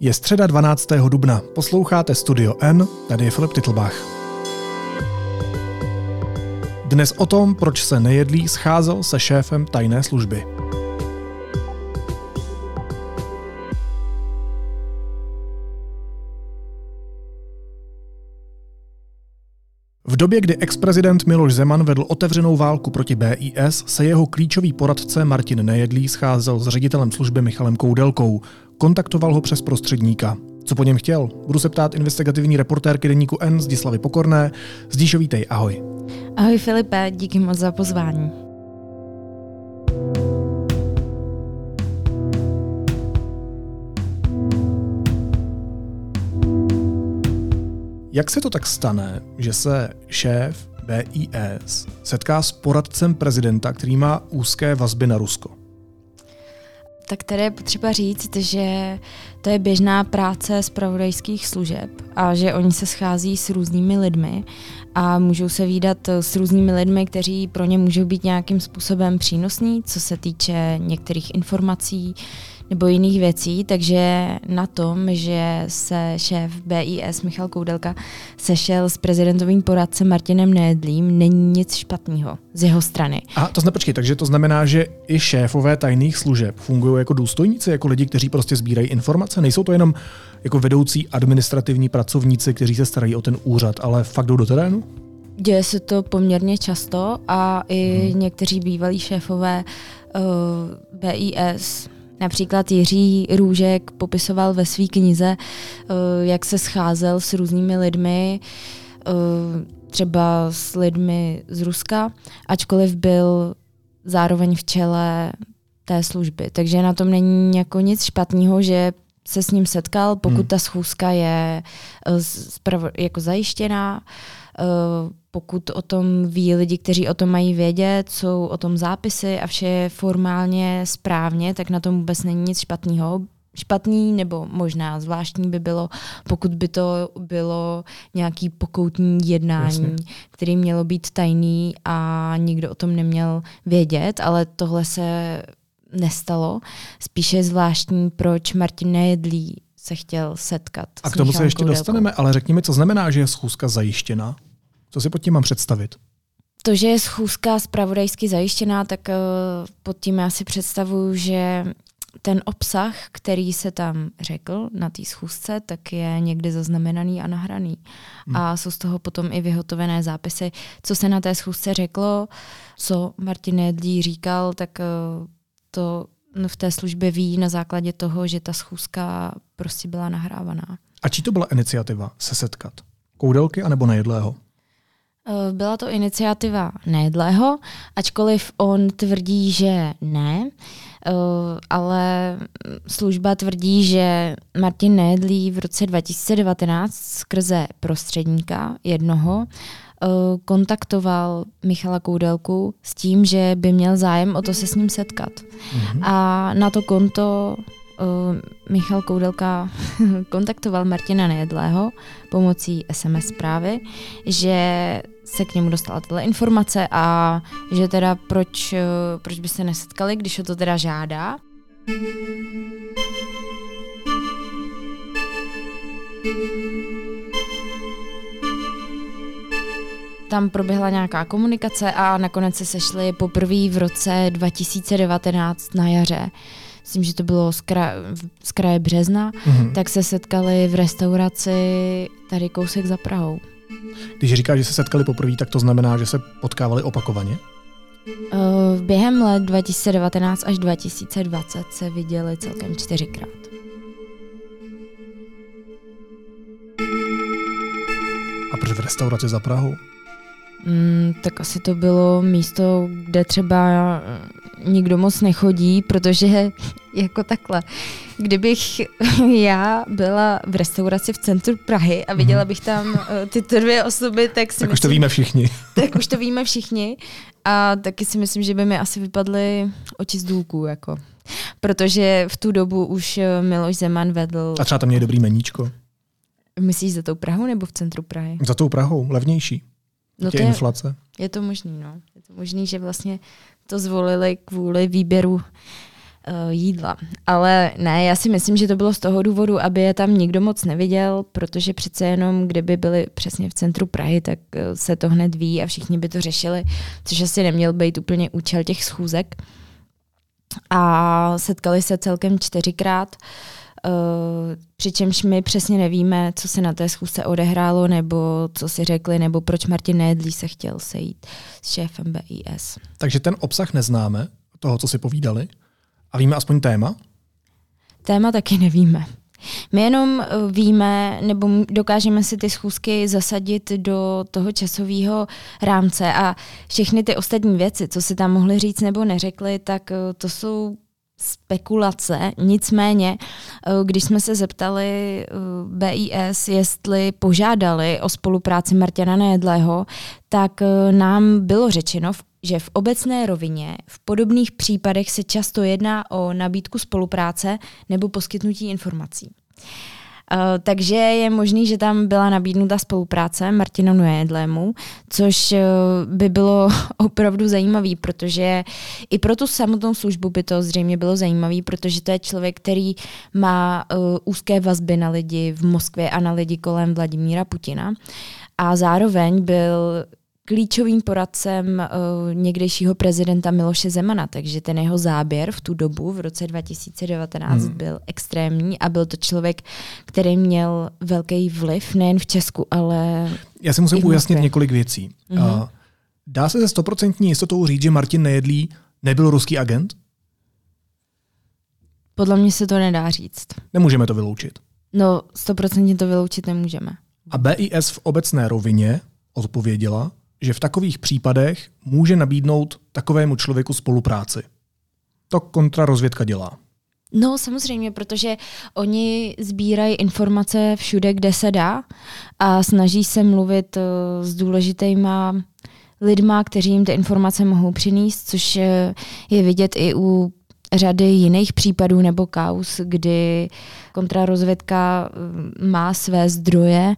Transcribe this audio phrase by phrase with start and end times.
[0.00, 0.88] Je středa 12.
[1.08, 1.40] dubna.
[1.54, 3.94] Posloucháte Studio N, tady je Filip Titlbach.
[6.84, 10.44] Dnes o tom, proč se nejedlí scházel se šéfem tajné služby.
[20.04, 25.24] V době, kdy ex-prezident Miloš Zeman vedl otevřenou válku proti BIS, se jeho klíčový poradce
[25.24, 28.40] Martin Nejedlý scházel s ředitelem služby Michalem Koudelkou.
[28.78, 30.36] Kontaktoval ho přes prostředníka.
[30.64, 31.28] Co po něm chtěl?
[31.46, 34.50] Budu se ptát investigativní reportérky deníku N Zdislavy Pokorné.
[34.90, 35.82] Zdíšo, vítej, ahoj.
[36.36, 38.30] Ahoj Filipe, díky moc za pozvání.
[48.12, 54.22] Jak se to tak stane, že se šéf BIS setká s poradcem prezidenta, který má
[54.30, 55.57] úzké vazby na Rusko?
[57.08, 58.98] Tak tady je potřeba říct, že
[59.40, 64.44] to je běžná práce zpravodajských služeb a že oni se schází s různými lidmi
[64.94, 69.82] a můžou se výdat s různými lidmi, kteří pro ně můžou být nějakým způsobem přínosní,
[69.82, 72.14] co se týče některých informací,
[72.70, 77.94] nebo jiných věcí, takže na tom, že se šéf BIS Michal Koudelka
[78.36, 83.22] sešel s prezidentovým poradcem Martinem Nejedlým, není nic špatného z jeho strany.
[83.36, 87.70] A to znamená, počkej, takže to znamená, že i šéfové tajných služeb fungují jako důstojníci,
[87.70, 89.40] jako lidi, kteří prostě sbírají informace.
[89.40, 89.94] Nejsou to jenom
[90.44, 94.84] jako vedoucí administrativní pracovníci, kteří se starají o ten úřad, ale fakt jdou do terénu?
[95.36, 98.20] Děje se to poměrně často a i hmm.
[98.20, 99.64] někteří bývalí šéfové
[100.14, 100.22] uh,
[100.92, 101.88] BIS
[102.20, 108.40] Například Jiří Růžek popisoval ve své knize, eh, jak se scházel s různými lidmi,
[109.06, 109.10] eh,
[109.90, 112.12] třeba s lidmi z Ruska,
[112.48, 113.54] ačkoliv byl
[114.04, 115.32] zároveň v čele
[115.84, 116.50] té služby.
[116.52, 118.92] Takže na tom není jako nic špatného, že
[119.28, 120.46] se s ním setkal, pokud hmm.
[120.46, 121.62] ta schůzka je
[122.06, 124.00] eh, jako zajištěná,
[125.30, 129.46] pokud o tom ví lidi, kteří o tom mají vědět, jsou o tom zápisy a
[129.46, 133.20] vše je formálně správně, tak na tom vůbec není nic špatného.
[133.54, 135.88] Špatný nebo možná zvláštní by bylo,
[136.28, 139.96] pokud by to bylo nějaký pokoutní jednání, Jasně.
[140.30, 145.42] který mělo být tajný a nikdo o tom neměl vědět, ale tohle se
[146.00, 146.60] nestalo.
[147.00, 150.88] Spíše je zvláštní, proč Martin Nejedlý se chtěl setkat.
[151.02, 154.36] A k tomu se ještě dostaneme, ale řekni mi, co znamená, že je schůzka zajištěna?
[154.90, 155.94] Co si pod tím mám představit?
[156.62, 159.14] To, že je schůzka spravodajsky zajištěná, tak uh,
[159.82, 161.64] pod tím já si představuju, že
[162.22, 167.76] ten obsah, který se tam řekl na té schůzce, tak je někdy zaznamenaný a nahraný.
[168.26, 168.36] Hmm.
[168.36, 170.50] A jsou z toho potom i vyhotovené zápisy.
[170.82, 172.28] Co se na té schůzce řeklo,
[172.76, 175.26] co Martin Jedlí říkal, tak uh,
[175.70, 176.06] to
[176.46, 180.78] v té službě ví na základě toho, že ta schůzka prostě byla nahrávaná.
[181.02, 182.72] A či to byla iniciativa se setkat?
[183.16, 184.34] Koudelky anebo nejedlého?
[185.28, 187.58] Eh, byla to iniciativa Nejedlého,
[187.96, 190.50] ačkoliv on tvrdí, že ne,
[191.06, 191.12] eh,
[191.70, 192.36] ale
[192.86, 200.06] služba tvrdí, že Martin Nejedlý v roce 2019 skrze prostředníka jednoho eh,
[200.44, 205.32] kontaktoval Michala Koudelku s tím, že by měl zájem o to se s ním setkat.
[205.32, 206.00] Mm-hmm.
[206.02, 207.56] A na to konto
[208.68, 209.68] Michal Koudelka
[210.28, 211.90] kontaktoval Martina Nejedlého
[212.30, 213.80] pomocí SMS zprávy,
[214.26, 217.42] že se k němu dostala tato informace a
[217.72, 218.78] že teda proč, uh,
[219.22, 221.36] proč by se nesetkali, když ho to teda žádá.
[230.30, 236.30] Tam proběhla nějaká komunikace a nakonec se sešli poprvé v roce 2019 na jaře
[236.88, 237.92] myslím, že to bylo z, kra-
[238.44, 239.72] z kraje března, mm-hmm.
[239.72, 241.52] tak se setkali v restauraci
[242.30, 243.40] tady kousek za Prahou.
[244.18, 247.36] Když říkáš, že se setkali poprvé, tak to znamená, že se potkávali opakovaně?
[248.32, 253.28] Uh, během let 2019 až 2020 se viděli celkem čtyřikrát.
[258.52, 259.74] A proč v restauraci za Prahou?
[260.66, 264.00] Mm, tak asi to bylo místo, kde třeba
[264.64, 266.26] nikdo moc nechodí, protože
[266.94, 267.62] jako takhle.
[268.16, 268.80] Kdybych
[269.34, 272.48] já byla v restauraci v centru Prahy a viděla mhm.
[272.48, 275.50] bych tam eh, tyto dvě osoby, tak si Tak myslím, už to víme všichni.
[275.74, 276.96] Tak už to víme všichni
[277.44, 280.96] a taky si myslím, že by mi asi vypadly oči z důlků, jako.
[281.60, 284.54] Protože v tu dobu už eh, Miloš Zeman vedl...
[284.60, 285.70] A třeba tam je dobrý meníčko.
[286.60, 288.38] Myslíš za tou Prahou nebo v centru Prahy?
[288.46, 289.62] Za tou Prahou, levnější.
[290.18, 290.94] No to je inflace.
[291.18, 291.94] Je to možný, no.
[292.16, 293.18] Je to možný, že vlastně
[293.66, 295.42] to zvolili kvůli výběru uh,
[296.50, 296.96] jídla.
[297.26, 300.40] Ale ne, já si myslím, že to bylo z toho důvodu, aby je tam nikdo
[300.40, 305.08] moc neviděl, protože přece jenom, kdyby byli přesně v centru Prahy, tak uh, se to
[305.08, 306.64] hned ví a všichni by to řešili,
[307.04, 309.34] což asi neměl být úplně účel těch schůzek.
[310.70, 313.16] A setkali se celkem čtyřikrát.
[313.16, 313.28] Uh,
[314.76, 319.40] přičemž my přesně nevíme, co se na té schůzce odehrálo, nebo co si řekli, nebo
[319.40, 321.26] proč Martin Nejedlí se chtěl sejít
[321.62, 322.78] s šéfem BIS.
[322.98, 325.48] Takže ten obsah neznáme, toho, co si povídali?
[326.12, 326.96] A víme aspoň téma?
[328.02, 329.06] Téma taky nevíme.
[329.72, 335.26] My jenom eh, víme, nebo dokážeme si ty schůzky zasadit do toho časového
[335.62, 336.36] rámce a
[336.68, 340.76] všechny ty ostatní věci, co si tam mohli říct nebo neřekli, tak eh, to jsou
[341.18, 342.32] spekulace.
[342.38, 345.26] Nicméně, eh, když jsme se zeptali
[345.64, 349.86] BIS, jestli požádali o spolupráci Martina Nejedlého,
[350.28, 350.60] tak
[350.90, 352.12] nám bylo řečeno
[352.42, 358.70] že v obecné rovině v podobných případech se často jedná o nabídku spolupráce nebo poskytnutí
[358.70, 359.30] informací.
[359.58, 359.97] Uh,
[360.62, 364.74] takže je možný, že tam byla nabídnuta spolupráce Martinu Nojedlému,
[365.08, 365.58] což uh,
[366.14, 368.64] by bylo opravdu zajímavý, protože
[369.10, 372.94] i pro tu samotnou službu by to zřejmě bylo zajímavý, protože to je člověk, který
[373.34, 377.94] má uh, úzké vazby na lidi v Moskvě a na lidi kolem Vladimíra Putina.
[378.58, 380.04] A zároveň byl
[380.48, 386.20] klíčovým poradcem uh, někdejšího prezidenta Miloše Zemana, takže ten jeho záběr v tu dobu, v
[386.20, 387.76] roce 2019, hmm.
[387.76, 389.62] byl extrémní a byl to člověk,
[390.04, 393.30] který měl velký vliv nejen v Česku, ale.
[393.62, 395.10] Já si musím ujasnit několik věcí.
[395.30, 395.62] Mm-hmm.
[395.62, 395.68] Uh,
[396.26, 398.68] dá se ze stoprocentní jistotou říct, že Martin Nejedlý
[399.02, 399.94] nebyl ruský agent?
[402.14, 403.46] Podle mě se to nedá říct.
[403.72, 404.58] Nemůžeme to vyloučit.
[404.92, 406.90] No, stoprocentně to vyloučit nemůžeme.
[407.30, 409.00] A BIS v obecné rovině
[409.34, 414.42] odpověděla, že v takových případech může nabídnout takovému člověku spolupráci.
[415.28, 416.58] To kontrarozvědka dělá.
[417.12, 418.36] No samozřejmě, protože
[418.74, 421.82] oni sbírají informace všude, kde se dá
[422.38, 423.82] a snaží se mluvit uh,
[424.26, 425.42] s důležitýma
[426.00, 428.56] lidma, kteří jim ty informace mohou přinést, což
[429.30, 430.32] je vidět i u
[430.72, 433.48] řady jiných případů nebo kaus, kdy
[433.92, 436.94] kontrarozvědka mm, má své zdroje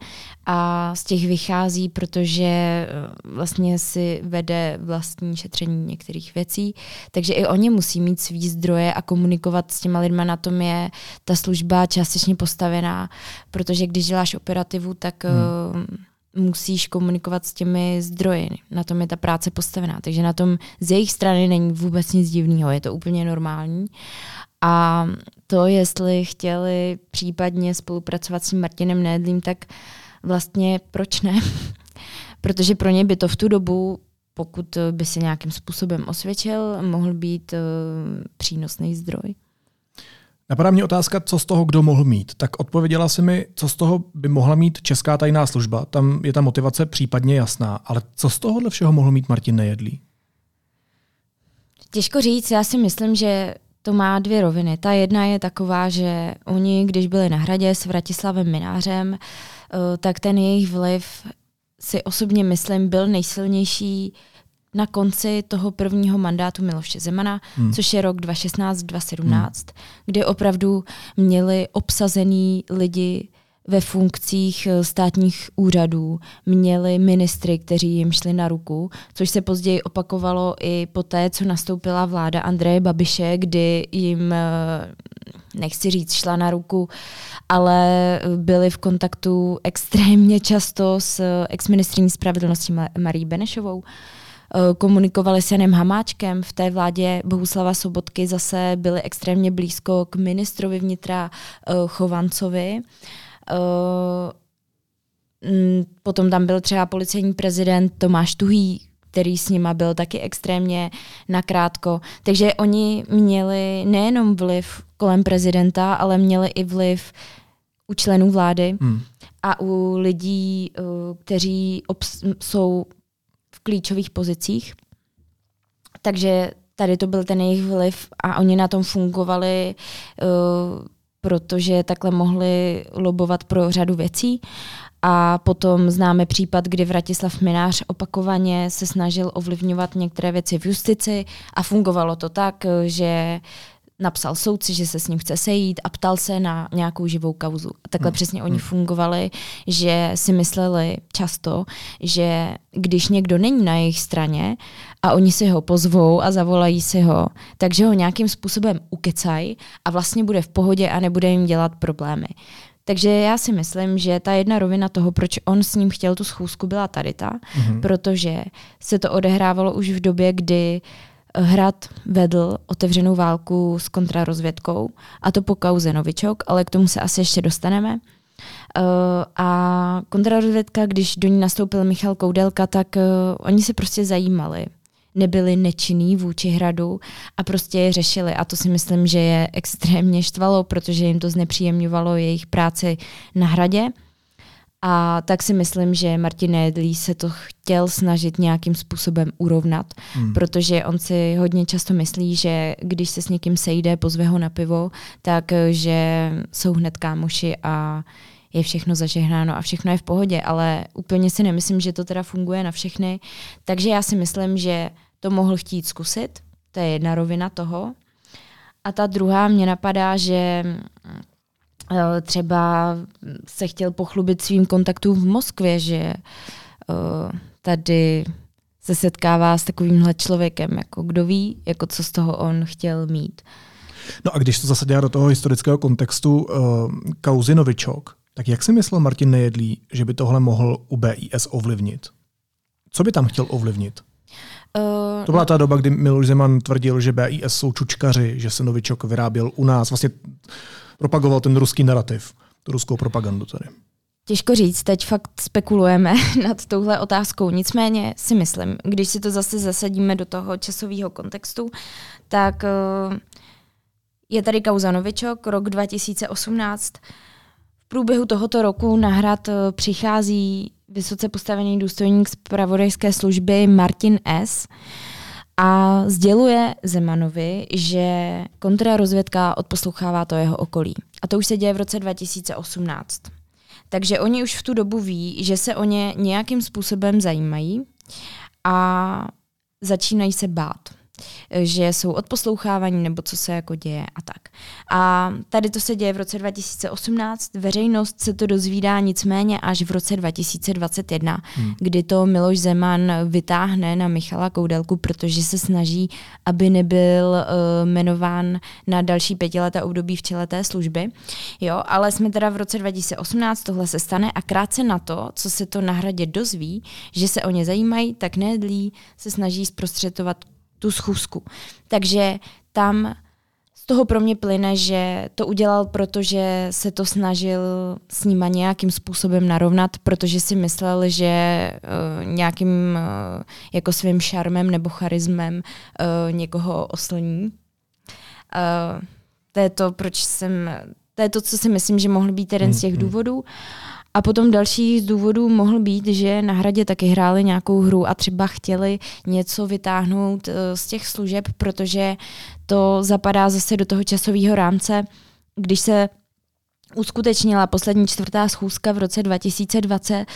[0.46, 2.88] a z těch vychází, protože eh,
[3.24, 6.74] vlastně si vede vlastní šetření některých věcí.
[7.10, 10.24] Takže i oni musí mít svý zdroje a komunikovat s těma lidma.
[10.24, 10.90] Na tom je
[11.24, 13.10] ta služba částečně postavená,
[13.50, 18.48] protože když děláš operativu, tak hmm eh, musíš komunikovat s těmi zdroji.
[18.70, 20.00] Na tom je ta práce postavená.
[20.00, 23.86] Takže na tom z jejich strany není vůbec nic divného, je to úplně normální.
[24.60, 25.06] A
[25.46, 29.64] to, jestli chtěli případně spolupracovat s Martinem Nédlím, tak
[30.22, 31.40] vlastně proč ne?
[32.40, 33.98] Protože pro ně by to v tu dobu,
[34.34, 37.58] pokud by se nějakým způsobem osvědčil, mohl být uh,
[38.36, 39.34] přínosný zdroj.
[40.50, 42.34] Napadá mě otázka, co z toho kdo mohl mít.
[42.34, 45.84] Tak odpověděla si mi, co z toho by mohla mít česká tajná služba.
[45.84, 47.76] Tam je ta motivace případně jasná.
[47.84, 50.00] Ale co z tohohle všeho mohl mít Martin Nejedlý?
[51.90, 54.76] Těžko říct, já si myslím, že to má dvě roviny.
[54.76, 60.20] Ta jedna je taková, že oni, když byli na hradě s Vratislavem Minářem, eh, tak
[60.20, 61.06] ten jejich vliv
[61.80, 64.14] si osobně myslím byl nejsilnější
[64.74, 67.72] na konci toho prvního mandátu Miloše Zemana, hmm.
[67.72, 69.48] což je rok 2016-2017, hmm.
[70.06, 70.84] kdy opravdu
[71.16, 73.28] měli obsazený lidi
[73.68, 79.82] ve funkcích eh, státních úřadů, měli ministry, kteří jim šli na ruku, což se později
[79.82, 84.94] opakovalo i po té, co nastoupila vláda Andreje Babiše, kdy jim, eh,
[85.54, 86.88] nechci říct, šla na ruku,
[87.48, 93.82] ale byli v kontaktu extrémně často s exministrní spravedlnosti Marí Benešovou.
[93.86, 94.19] Eh,
[94.78, 96.42] komunikovali s Janem Hamáčkem.
[96.42, 102.80] V té vládě Bohuslava Sobotky zase byli extrémně blízko k ministrovi vnitra eh, Chovancovi.
[103.50, 103.54] Eh,
[105.50, 110.90] mm, potom tam byl třeba policejní prezident Tomáš Tuhý, který s nima byl taky extrémně
[111.28, 112.00] nakrátko.
[112.22, 117.12] Takže oni měli nejenom vliv kolem prezidenta, ale měli i vliv
[117.86, 119.00] u členů vlády hmm.
[119.42, 120.72] a u lidí,
[121.24, 121.82] kteří
[122.42, 122.86] jsou
[123.62, 124.74] klíčových pozicích.
[126.02, 129.74] Takže tady to byl ten jejich vliv a oni na tom fungovali,
[130.22, 130.86] uh,
[131.20, 134.40] protože takhle mohli lobovat pro řadu věcí.
[135.02, 141.24] A potom známe případ, kdy Vratislav Minář opakovaně se snažil ovlivňovat některé věci v justici
[141.54, 143.40] a fungovalo to tak, že
[144.00, 147.70] napsal soudci, že se s ním chce sejít a ptal se na nějakou živou kauzu.
[147.84, 148.14] A takhle hmm.
[148.14, 148.60] přesně oni hmm.
[148.60, 149.30] fungovali,
[149.66, 151.64] že si mysleli často,
[152.00, 154.56] že když někdo není na jejich straně
[155.02, 157.26] a oni si ho pozvou a zavolají si ho,
[157.58, 162.26] takže ho nějakým způsobem ukecají a vlastně bude v pohodě a nebude jim dělat problémy.
[162.84, 166.24] Takže já si myslím, že ta jedna rovina toho, proč on s ním chtěl tu
[166.24, 167.80] schůzku, byla tady ta, mm-hmm.
[167.80, 168.44] protože
[168.80, 170.80] se to odehrávalo už v době, kdy
[171.34, 174.90] Hrad vedl otevřenou válku s kontrarozvědkou,
[175.22, 177.94] a to po kauze Novičok, ale k tomu se asi ještě dostaneme.
[178.78, 178.84] Uh,
[179.36, 183.02] a kontrarozvědka, když do ní nastoupil Michal Koudelka, tak uh,
[183.38, 184.66] oni se prostě zajímali.
[185.14, 187.00] Nebyli nečinní vůči hradu
[187.36, 188.34] a prostě je řešili.
[188.34, 192.96] A to si myslím, že je extrémně štvalo, protože jim to znepříjemňovalo jejich práci
[193.34, 193.88] na hradě.
[194.82, 200.32] A tak si myslím, že Martin Edlí se to chtěl snažit nějakým způsobem urovnat, hmm.
[200.32, 204.50] protože on si hodně často myslí, že když se s někým sejde, pozve ho na
[204.50, 204.90] pivo,
[205.22, 208.02] tak že jsou hned kámoši a
[208.52, 212.22] je všechno zažehnáno a všechno je v pohodě, ale úplně si nemyslím, že to teda
[212.22, 213.20] funguje na všechny.
[213.64, 216.40] Takže já si myslím, že to mohl chtít zkusit,
[216.72, 217.94] to je jedna rovina toho.
[218.84, 220.64] A ta druhá mě napadá, že
[222.22, 222.96] třeba
[223.48, 226.14] se chtěl pochlubit svým kontaktům v Moskvě, že eh,
[227.62, 228.24] tady
[228.82, 233.42] se setkává s takovýmhle člověkem, jako kdo ví, jako co z toho on chtěl mít.
[234.24, 238.62] No a když to zase dělá do toho historického kontextu uh, kauzy Novičok, tak jak
[238.62, 242.06] si myslel Martin Nejedlý, že by tohle mohl u BIS ovlivnit?
[242.90, 244.00] Co by tam chtěl ovlivnit?
[244.78, 248.64] Uh, to byla ta doba, kdy Miloš Zeman tvrdil, že BIS jsou čučkaři, že se
[248.64, 249.90] Novičok vyráběl u nás.
[249.90, 250.10] Vlastně
[251.00, 253.64] propagoval ten ruský narrativ, tu ruskou propagandu tady.
[254.26, 257.50] Těžko říct, teď fakt spekulujeme nad touhle otázkou.
[257.50, 261.70] Nicméně si myslím, když si to zase zasadíme do toho časového kontextu,
[262.28, 262.68] tak eh,
[264.28, 266.92] je tady kauza Novičok, rok 2018.
[267.84, 274.18] V průběhu tohoto roku na hrad eh, přichází vysoce postavený důstojník z pravodajské služby Martin
[274.24, 274.66] S.,
[275.62, 280.94] a sděluje Zemanovi, že kontrarozvědka odposlouchává to jeho okolí.
[281.22, 283.22] A to už se děje v roce 2018.
[283.88, 287.82] Takže oni už v tu dobu ví, že se o ně nějakým způsobem zajímají
[288.64, 289.28] a
[289.84, 290.99] začínají se bát
[291.50, 294.48] že jsou odposlouchávaní nebo co se jako děje a tak.
[294.90, 299.90] A tady to se děje v roce 2018, veřejnost se to dozvídá nicméně až v
[299.90, 301.74] roce 2021, hmm.
[301.78, 306.10] kdy to Miloš Zeman vytáhne na Michala Koudelku, protože se snaží,
[306.46, 311.08] aby nebyl uh, jmenován na další pětileté období v čele té služby.
[311.60, 315.50] Jo, ale jsme teda v roce 2018, tohle se stane a krátce na to, co
[315.50, 320.44] se to na hradě dozví, že se o ně zajímají, tak Nedlí se snaží zprostředovat
[320.80, 321.42] tu schůzku.
[321.88, 322.38] Takže
[322.72, 323.14] tam
[323.74, 327.60] z toho pro mě plyne, že to udělal, protože se to snažil
[328.12, 331.32] s nima nějakým způsobem narovnat, protože si myslel, že
[332.20, 337.42] uh, nějakým uh, jako svým šarmem nebo charismem uh, někoho oslní.
[337.44, 339.02] Uh,
[339.52, 340.70] to je to, proč jsem,
[341.14, 342.98] to je to, co si myslím, že mohl být jeden z těch mm-hmm.
[342.98, 343.44] důvodů.
[344.14, 348.14] A potom další z důvodů mohl být, že na hradě taky hráli nějakou hru a
[348.14, 352.16] třeba chtěli něco vytáhnout eh, z těch služeb, protože
[352.66, 355.04] to zapadá zase do toho časového rámce,
[355.56, 356.08] když se
[356.94, 360.26] uskutečnila poslední čtvrtá schůzka v roce 2020,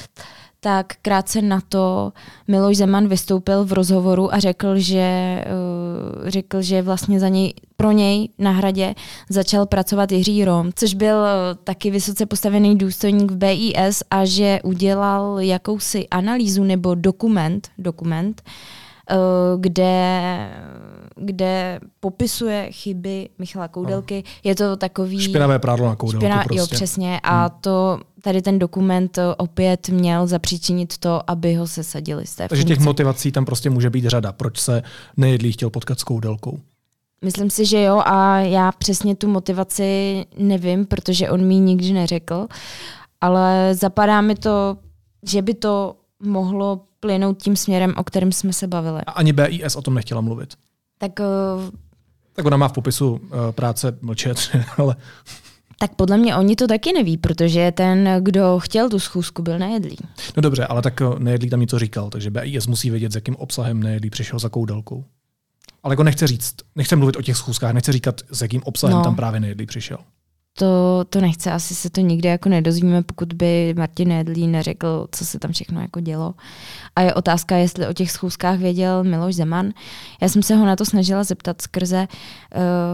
[0.64, 2.12] tak krátce na to
[2.48, 7.92] Miloš Zeman vystoupil v rozhovoru a řekl, že, uh, řekl, že vlastně za něj, pro
[7.92, 8.94] něj na hradě
[9.30, 11.26] začal pracovat Jiří Rom, což byl uh,
[11.64, 18.42] taky vysoce postavený důstojník v BIS a že udělal jakousi analýzu nebo dokument, dokument
[19.10, 20.50] uh, kde
[21.16, 24.22] kde popisuje chyby Michala Koudelky.
[24.26, 24.32] No.
[24.44, 25.20] Je to takový...
[25.20, 26.58] Špinavé prádlo na Koudelku špina, prostě.
[26.58, 27.20] Jo, přesně.
[27.22, 27.58] A hmm.
[27.60, 32.76] to tady ten dokument opět měl zapříčinit to, aby ho sesadili z té Takže funkce.
[32.76, 34.32] těch motivací tam prostě může být řada.
[34.32, 34.82] Proč se
[35.16, 36.58] nejedlí chtěl potkat s Koudelkou?
[37.24, 42.46] Myslím si, že jo a já přesně tu motivaci nevím, protože on mi nikdy neřekl,
[43.20, 44.76] ale zapadá mi to,
[45.22, 49.00] že by to mohlo plynout tím směrem, o kterém jsme se bavili.
[49.06, 50.54] A ani BIS o tom nechtěla mluvit?
[50.98, 51.70] Tak, uh,
[52.32, 54.96] tak ona má v popisu uh, práce mlčet, ale...
[55.78, 59.96] Tak podle mě oni to taky neví, protože ten, kdo chtěl tu schůzku, byl nejedlý.
[60.36, 63.36] No dobře, ale tak eh, nejedlý tam něco říkal, takže BIS musí vědět, s jakým
[63.36, 65.04] obsahem nejedlý přišel za koudelkou.
[65.82, 69.04] Ale jako nechce říct, nechce mluvit o těch schůzkách, nechce říkat, s jakým obsahem no.
[69.04, 69.98] tam právě nejedlý přišel.
[70.58, 75.24] To, to nechce, asi se to nikdy jako nedozvíme, pokud by Martin Edlí neřekl, co
[75.24, 76.34] se tam všechno jako dělo.
[76.96, 79.72] A je otázka, jestli o těch schůzkách věděl Miloš Zeman.
[80.20, 82.08] Já jsem se ho na to snažila zeptat skrze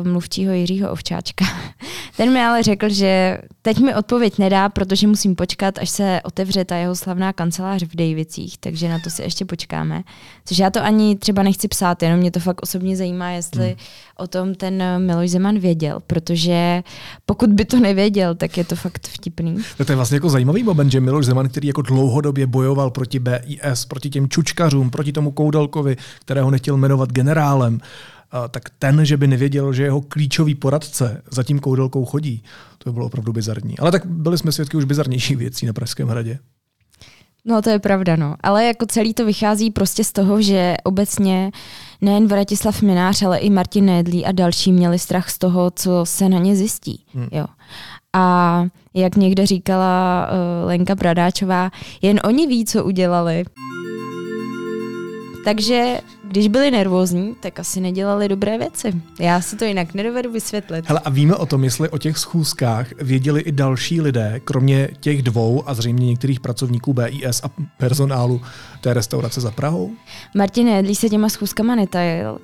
[0.02, 1.44] uh, mluvčího Jiřího Ovčáčka.
[2.16, 6.64] Ten mi ale řekl, že teď mi odpověď nedá, protože musím počkat, až se otevře
[6.64, 10.02] ta jeho slavná kancelář v Davicích, takže na to si ještě počkáme.
[10.44, 13.76] Což já to ani třeba nechci psát, jenom mě to fakt osobně zajímá, jestli hmm.
[14.16, 16.82] o tom ten Miloš Zeman věděl, protože
[17.26, 19.56] pokud by to nevěděl, tak je to fakt vtipný.
[19.78, 23.18] No to je vlastně jako zajímavý moment, že Miloš Zeman, který jako dlouhodobě bojoval proti
[23.18, 27.80] BIS, proti těm čučkařům, proti tomu Koudelkovi, kterého nechtěl jmenovat generálem,
[28.50, 32.42] tak ten, že by nevěděl, že jeho klíčový poradce za tím koudelkou chodí,
[32.78, 33.78] to by bylo opravdu bizarní.
[33.78, 36.38] Ale tak byli jsme svědky už bizarnějších věcí na Pražském hradě.
[37.44, 38.34] No to je pravda, no.
[38.40, 41.50] Ale jako celý to vychází prostě z toho, že obecně
[42.00, 46.28] nejen Vratislav Minář, ale i Martin Nedlí a další měli strach z toho, co se
[46.28, 47.04] na ně zjistí.
[47.14, 47.28] Hmm.
[47.32, 47.46] Jo.
[48.12, 51.70] A jak někde říkala uh, Lenka Bradáčová,
[52.02, 53.44] jen oni ví, co udělali.
[55.44, 59.02] Takže když byli nervózní, tak asi nedělali dobré věci.
[59.18, 60.88] Já si to jinak nedovedu vysvětlit.
[60.88, 65.22] Hele, a víme o tom, jestli o těch schůzkách věděli i další lidé, kromě těch
[65.22, 68.40] dvou a zřejmě některých pracovníků BIS a personálu
[68.80, 69.90] té restaurace za Prahou?
[70.36, 72.38] Martin Jedlí se těma schůzkama netajil.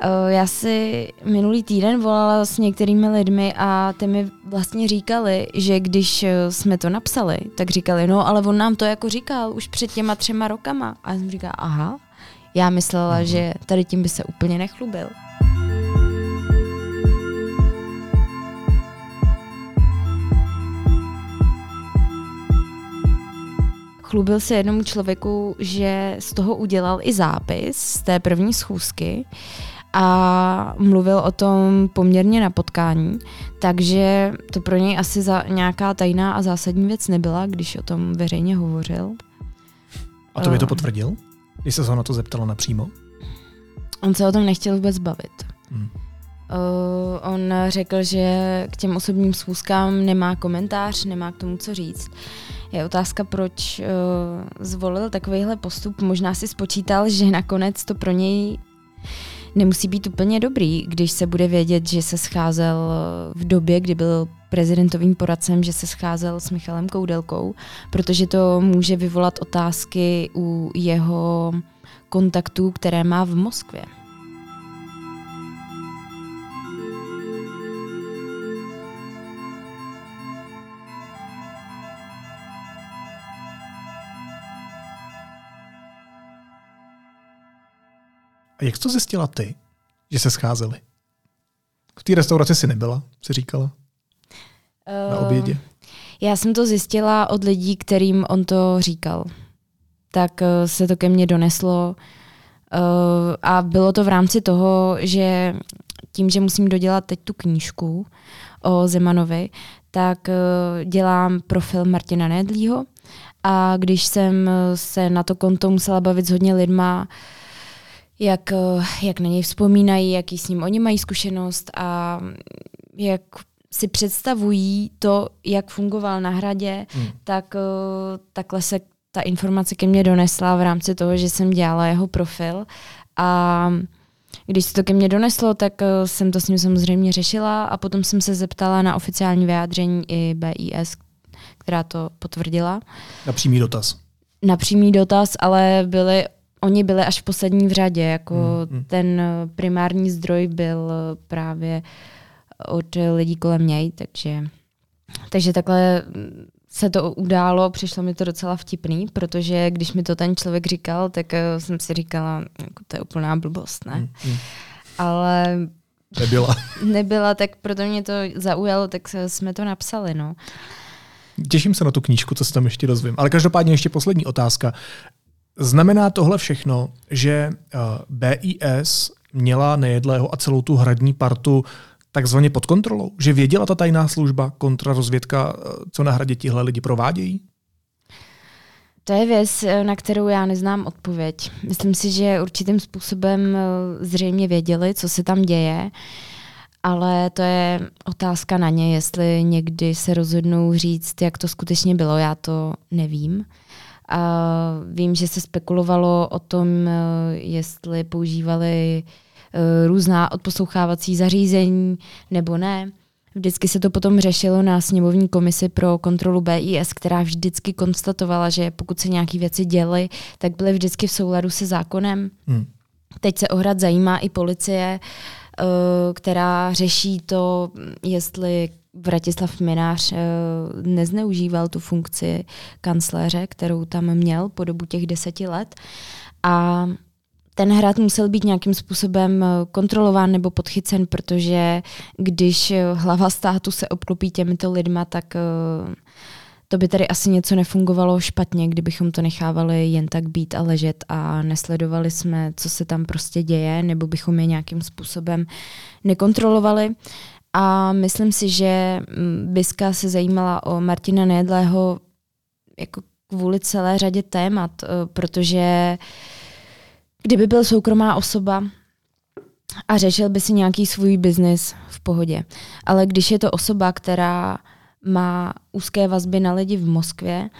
[0.00, 5.80] Eh, já si minulý týden volala s některými lidmi a ty mi vlastně říkali, že
[5.80, 9.68] když eh, jsme to napsali, tak říkali, no ale on nám to jako říkal už
[9.68, 10.96] před těma třema rokama.
[11.04, 11.98] A já jsem říkala, aha,
[12.54, 13.24] já myslela, mm-hmm.
[13.24, 15.08] že tady tím by se úplně nechlubil.
[24.02, 29.24] Chlubil se jednomu člověku, že z toho udělal i zápis z té první schůzky
[29.92, 33.18] a mluvil o tom poměrně na potkání,
[33.58, 38.12] takže to pro něj asi za nějaká tajná a zásadní věc nebyla, když o tom
[38.12, 39.12] veřejně hovořil.
[40.34, 40.68] A to by to eh.
[40.68, 41.16] potvrdil?
[41.64, 42.88] Když se ho na to zeptala napřímo?
[44.02, 45.32] On se o tom nechtěl vůbec bavit.
[45.70, 45.88] Hmm.
[45.92, 52.10] Uh, on řekl, že k těm osobním schůzkám nemá komentář, nemá k tomu co říct.
[52.72, 53.84] Je otázka, proč uh,
[54.60, 56.02] zvolil takovýhle postup.
[56.02, 58.58] Možná si spočítal, že nakonec to pro něj
[59.54, 62.76] nemusí být úplně dobrý, když se bude vědět, že se scházel
[63.34, 67.54] v době, kdy byl prezidentovým poradcem, že se scházel s Michalem Koudelkou,
[67.90, 71.52] protože to může vyvolat otázky u jeho
[72.08, 73.82] kontaktů, které má v Moskvě.
[88.58, 89.54] A jak to zjistila ty,
[90.10, 90.80] že se scházeli?
[91.98, 93.72] V té restauraci si nebyla, si říkala?
[95.10, 95.52] Na obědě?
[95.52, 95.58] Uh,
[96.20, 99.24] já jsem to zjistila od lidí, kterým on to říkal.
[100.12, 101.96] Tak uh, se to ke mně doneslo.
[102.74, 102.80] Uh,
[103.42, 105.54] a bylo to v rámci toho, že
[106.12, 108.06] tím, že musím dodělat teď tu knížku
[108.62, 109.50] o Zemanovi,
[109.90, 112.84] tak uh, dělám profil Martina Nedlího.
[113.42, 117.14] A když jsem se na to konto musela bavit s hodně lidma, uh,
[118.24, 118.56] jak, eh,
[119.02, 122.20] jak na něj vzpomínají, jaký s ním oni mají zkušenost a
[122.96, 123.20] jak
[123.74, 127.06] si představují to, jak fungoval na hradě, hmm.
[127.24, 127.60] tak uh,
[128.32, 128.80] takhle se
[129.12, 132.64] ta informace ke mně donesla v rámci toho, že jsem dělala jeho profil
[133.16, 133.70] a
[134.46, 137.76] když se to ke mně doneslo, tak uh, jsem to s ním samozřejmě řešila a
[137.76, 140.96] potom jsem se zeptala na oficiální vyjádření i BIS,
[141.58, 142.80] která to potvrdila.
[143.26, 143.96] Na přímý dotaz.
[144.42, 146.24] Na přímý dotaz, ale byly
[146.64, 148.34] oni byli až v poslední v řadě, jako
[148.70, 148.84] mm, mm.
[148.84, 149.22] ten
[149.54, 150.92] primární zdroj byl
[151.26, 151.82] právě
[152.68, 154.44] od lidí kolem něj, takže,
[155.30, 156.02] takže takhle
[156.74, 161.08] se to událo, přišlo mi to docela vtipný, protože když mi to ten člověk říkal,
[161.08, 163.94] tak eh, jsem si říkala, jako to je úplná blbost, ne?
[163.96, 164.36] Mm, mm.
[164.98, 165.58] Ale
[166.20, 166.56] nebyla.
[166.84, 170.34] nebyla, tak proto mě to zaujalo, tak jsme to napsali, no.
[171.50, 173.14] Těším se na tu knížku, co se tam ještě dozvím.
[173.18, 174.72] Ale každopádně ještě poslední otázka.
[175.58, 181.64] Znamená tohle všechno, že eh, BIS měla nejedlého a celou tu hradní partu
[182.12, 183.10] takzvaně pod kontrolou?
[183.20, 187.40] Že věděla ta tajná služba, kontrarozvědka, eh, co na hradě tihle lidi provádějí?
[189.04, 191.50] To je věc, eh, na kterou já neznám odpověď.
[191.68, 193.56] Myslím si, že určitým způsobem
[194.00, 195.90] zřejmě věděli, co se tam děje,
[196.82, 202.18] ale to je otázka na ně, jestli někdy se rozhodnou říct, jak to skutečně bylo.
[202.18, 203.44] Já to nevím.
[204.08, 206.92] A vím, že se spekulovalo o tom, eh,
[207.34, 209.02] jestli používali
[209.52, 211.98] eh, různá odposlouchávací zařízení
[212.30, 212.90] nebo ne.
[213.34, 218.70] Vždycky se to potom řešilo na sněmovní komisi pro kontrolu BIS, která vždycky konstatovala, že
[218.70, 222.30] pokud se nějaké věci děly, tak byly vždycky v souladu se zákonem.
[222.46, 222.66] Hmm.
[223.20, 225.64] Teď se ohrad zajímá i policie, eh,
[226.14, 227.70] která řeší to,
[228.02, 230.16] jestli Vratislav Minář eh,
[230.82, 232.44] nezneužíval tu funkci
[232.80, 235.74] kancléře, kterou tam měl po dobu těch deseti let.
[236.42, 236.86] A
[237.54, 241.82] ten hrad musel být nějakým způsobem eh, kontrolován nebo podchycen, protože
[242.18, 245.34] když hlava státu se obklopí těmito lidma, tak
[246.68, 251.04] to by tady asi něco nefungovalo špatně, kdybychom to nechávali jen tak být a ležet
[251.08, 255.46] a nesledovali jsme, co se tam prostě děje, nebo bychom je nějakým způsobem
[256.04, 256.94] nekontrolovali.
[257.54, 262.00] A myslím si, že mm, Biska se zajímala o Martina Nedlého
[262.78, 265.98] jako kvůli celé řadě témat, eh, protože
[267.22, 268.64] kdyby byl soukromá osoba
[269.88, 272.44] a řešil by si nějaký svůj biznis v pohodě.
[272.86, 274.58] Ale když je to osoba, která
[275.04, 277.50] má úzké vazby na lidi v Moskvě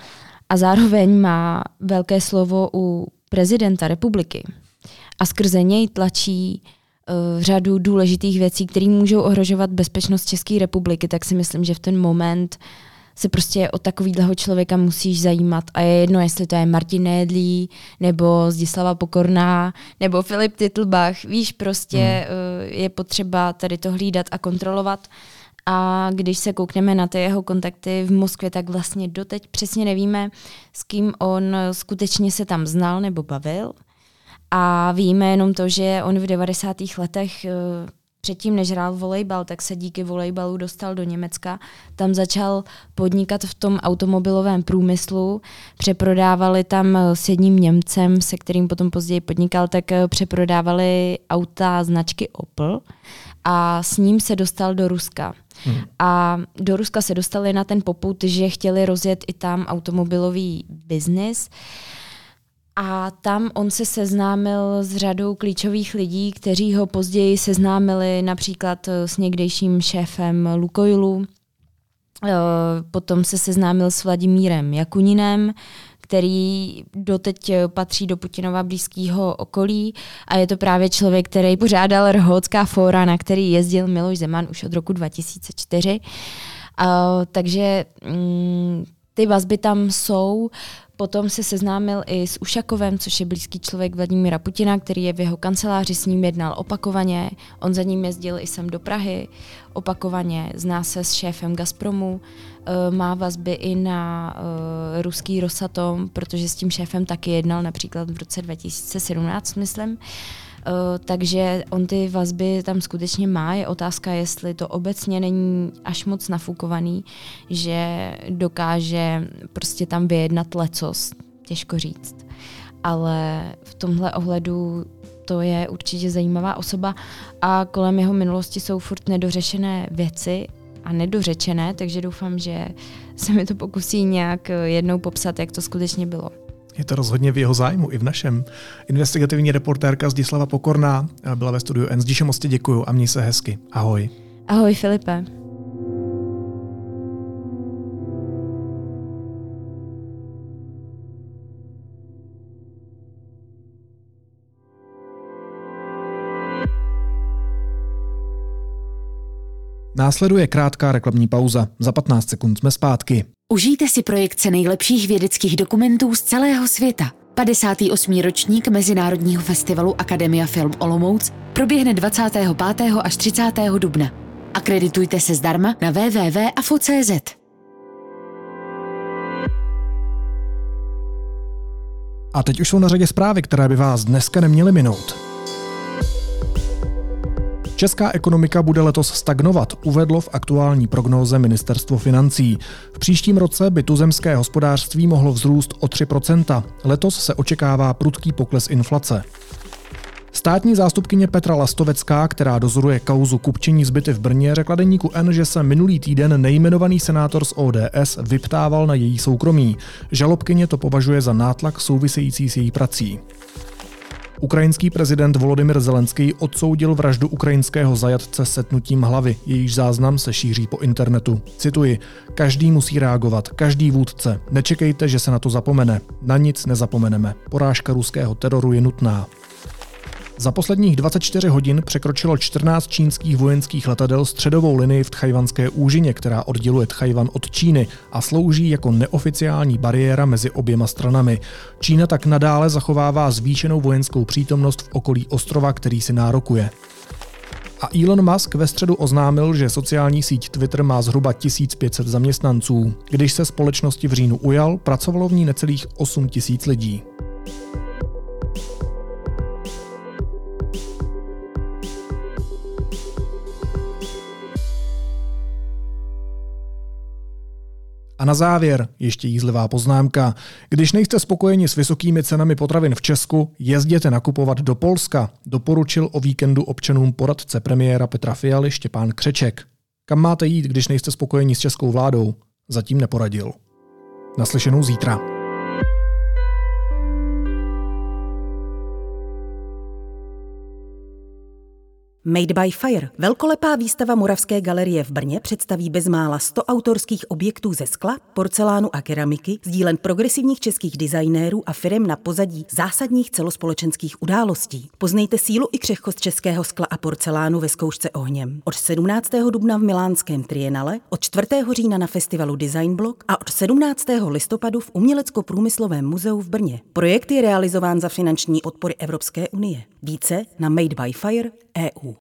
[0.49, 4.45] a zároveň má velké slovo u prezidenta republiky
[5.19, 6.63] a skrze něj tlačí
[7.39, 11.99] řadu důležitých věcí, které můžou ohrožovat bezpečnost České republiky, tak si myslím, že v ten
[11.99, 12.59] moment
[13.17, 17.71] se prostě o takovýhleho člověka musíš zajímat a je jedno, jestli to je Martin Nédlí,
[18.01, 21.25] nebo Zdislava Pokorná, nebo Filip Titlbach.
[21.25, 22.37] Víš, prostě hmm.
[22.73, 25.09] uh, je potřeba tady to hlídat a kontrolovat.
[25.67, 30.31] A když se koukneme na ty jeho kontakty v Moskvě, tak vlastně doteď přesně nevíme,
[30.73, 33.73] s kým on skutečně se tam znal nebo bavil.
[34.57, 36.77] A víme jenom to, že on v 90.
[36.99, 37.51] letech eh,
[38.21, 41.59] předtím, než hrál volejbal, tak se díky volejbalu dostal do Německa.
[41.97, 42.65] Tam začal
[42.95, 45.41] podnikat v tom automobilovém průmyslu.
[45.79, 52.29] Přeprodávali tam s jedním Němcem, se kterým potom později podnikal, tak eh, přeprodávali auta značky
[52.29, 52.81] Opel
[53.45, 55.35] a s ním se dostal do Ruska.
[55.65, 55.77] Hmm.
[55.99, 61.49] A do Ruska se dostali na ten poput, že chtěli rozjet i tam automobilový biznis.
[62.77, 69.17] A tam on se seznámil s řadou klíčových lidí, kteří ho později seznámili například s
[69.17, 71.25] někdejším šéfem Lukoilu.
[72.25, 72.33] Eh,
[72.91, 75.55] potom se seznámil s Vladimírem Jakuninem,
[76.01, 79.95] který doteď patří do Putinova blízkého okolí
[80.29, 84.65] a je to právě člověk, který pořádal Rhodská fóra, na který jezdil Miloš Zeman už
[84.65, 86.01] od roku 2004.
[86.01, 86.87] Uh,
[87.33, 88.85] takže mm,
[89.15, 90.51] ty vazby tam jsou.
[90.97, 95.21] Potom se seznámil i s Ušakovem, což je blízký člověk Vladimíra Putina, který je v
[95.21, 97.31] jeho kanceláři, s ním jednal opakovaně.
[97.61, 99.29] On za ním jezdil i sem do Prahy
[99.73, 102.21] opakovaně, zná se s šéfem Gazpromu,
[102.67, 108.11] eh, má vazby i na uh, ruský Rosatom, protože s tím šéfem taky jednal například
[108.11, 109.99] v roce 2017, myslím.
[110.67, 113.55] Uh, takže on ty vazby tam skutečně má.
[113.55, 117.05] Je otázka, jestli to obecně není až moc nafukovaný,
[117.51, 121.13] že dokáže prostě tam vyjednat lecos,
[121.47, 122.17] těžko říct.
[122.83, 124.85] Ale v tomhle ohledu
[125.25, 126.95] to je určitě zajímavá osoba
[127.43, 130.47] a kolem jeho minulosti jsou furt nedořešené věci
[130.85, 132.69] a nedořečené, takže doufám, že
[133.17, 136.44] se mi to pokusí nějak jednou popsat, jak to skutečně bylo.
[136.79, 138.45] Je to rozhodně v jeho zájmu, i v našem.
[138.89, 142.01] Investigativní reportérka Zdislava Pokorná byla ve studiu N.
[142.01, 143.59] Zdiše moc děkuju a měj se hezky.
[143.73, 144.11] Ahoj.
[144.49, 145.44] Ahoj Filipe.
[159.97, 161.69] Následuje krátká reklamní pauza.
[161.79, 163.25] Za 15 sekund jsme zpátky.
[163.53, 167.13] Užijte si projekce nejlepších vědeckých dokumentů z celého světa.
[167.35, 168.21] 58.
[168.21, 172.93] ročník Mezinárodního festivalu Akademia Film Olomouc proběhne 25.
[173.03, 173.53] až 30.
[173.79, 174.11] dubna.
[174.55, 177.35] Akreditujte se zdarma na www.afo.cz.
[182.35, 185.34] A teď už jsou na řadě zprávy, které by vás dneska neměly minout.
[187.85, 192.59] Česká ekonomika bude letos stagnovat, uvedlo v aktuální prognóze ministerstvo financí.
[192.93, 196.63] V příštím roce by tuzemské hospodářství mohlo vzrůst o 3%.
[196.85, 199.25] Letos se očekává prudký pokles inflace.
[200.33, 205.45] Státní zástupkyně Petra Lastovecká, která dozoruje kauzu kupčení zbyty v Brně, řekla deníku N, že
[205.45, 209.77] se minulý týden nejmenovaný senátor z ODS vyptával na její soukromí.
[210.13, 213.21] Žalobkyně to považuje za nátlak související s její prací.
[214.41, 219.37] Ukrajinský prezident Volodymyr Zelenský odsoudil vraždu ukrajinského zajatce setnutím hlavy.
[219.47, 221.43] Jejíž záznam se šíří po internetu.
[221.57, 221.99] Cituji,
[222.35, 224.41] každý musí reagovat, každý vůdce.
[224.51, 226.01] Nečekejte, že se na to zapomene.
[226.23, 227.35] Na nic nezapomeneme.
[227.51, 229.27] Porážka ruského teroru je nutná.
[230.39, 236.43] Za posledních 24 hodin překročilo 14 čínských vojenských letadel středovou linii v Tchajvanské úžině, která
[236.43, 241.41] odděluje Tchajvan od Číny a slouží jako neoficiální bariéra mezi oběma stranami.
[241.81, 246.71] Čína tak nadále zachovává zvýšenou vojenskou přítomnost v okolí ostrova, který si nárokuje.
[247.81, 252.95] A Elon Musk ve středu oznámil, že sociální síť Twitter má zhruba 1500 zaměstnanců.
[253.11, 257.03] Když se společnosti v říjnu ujal, pracovalo v ní necelých 8000 lidí.
[268.19, 270.35] A na závěr ještě jízlivá poznámka.
[270.71, 276.21] Když nejste spokojeni s vysokými cenami potravin v Česku, jezděte nakupovat do Polska, doporučil o
[276.21, 279.63] víkendu občanům poradce premiéra Petra Fialy Štěpán Křeček.
[280.07, 282.35] Kam máte jít, když nejste spokojeni s českou vládou?
[282.69, 283.53] Zatím neporadil.
[284.39, 285.34] Naslyšenou zítra.
[292.27, 297.87] Made by Fire, velkolepá výstava Moravské galerie v Brně představí bezmála 100 autorských objektů ze
[297.87, 304.89] skla, porcelánu a keramiky, sdílen progresivních českých designérů a firm na pozadí zásadních celospolečenských událostí.
[304.99, 308.61] Poznejte sílu i křehkost českého skla a porcelánu ve zkoušce ohněm.
[308.65, 309.31] Od 17.
[309.51, 311.47] dubna v Milánském Trienale, od 4.
[311.73, 314.07] října na festivalu Design Block a od 17.
[314.29, 316.81] listopadu v Umělecko-průmyslovém muzeu v Brně.
[316.93, 319.83] Projekt je realizován za finanční podpory Evropské unie.
[320.03, 322.13] Více na Made by Fire EU.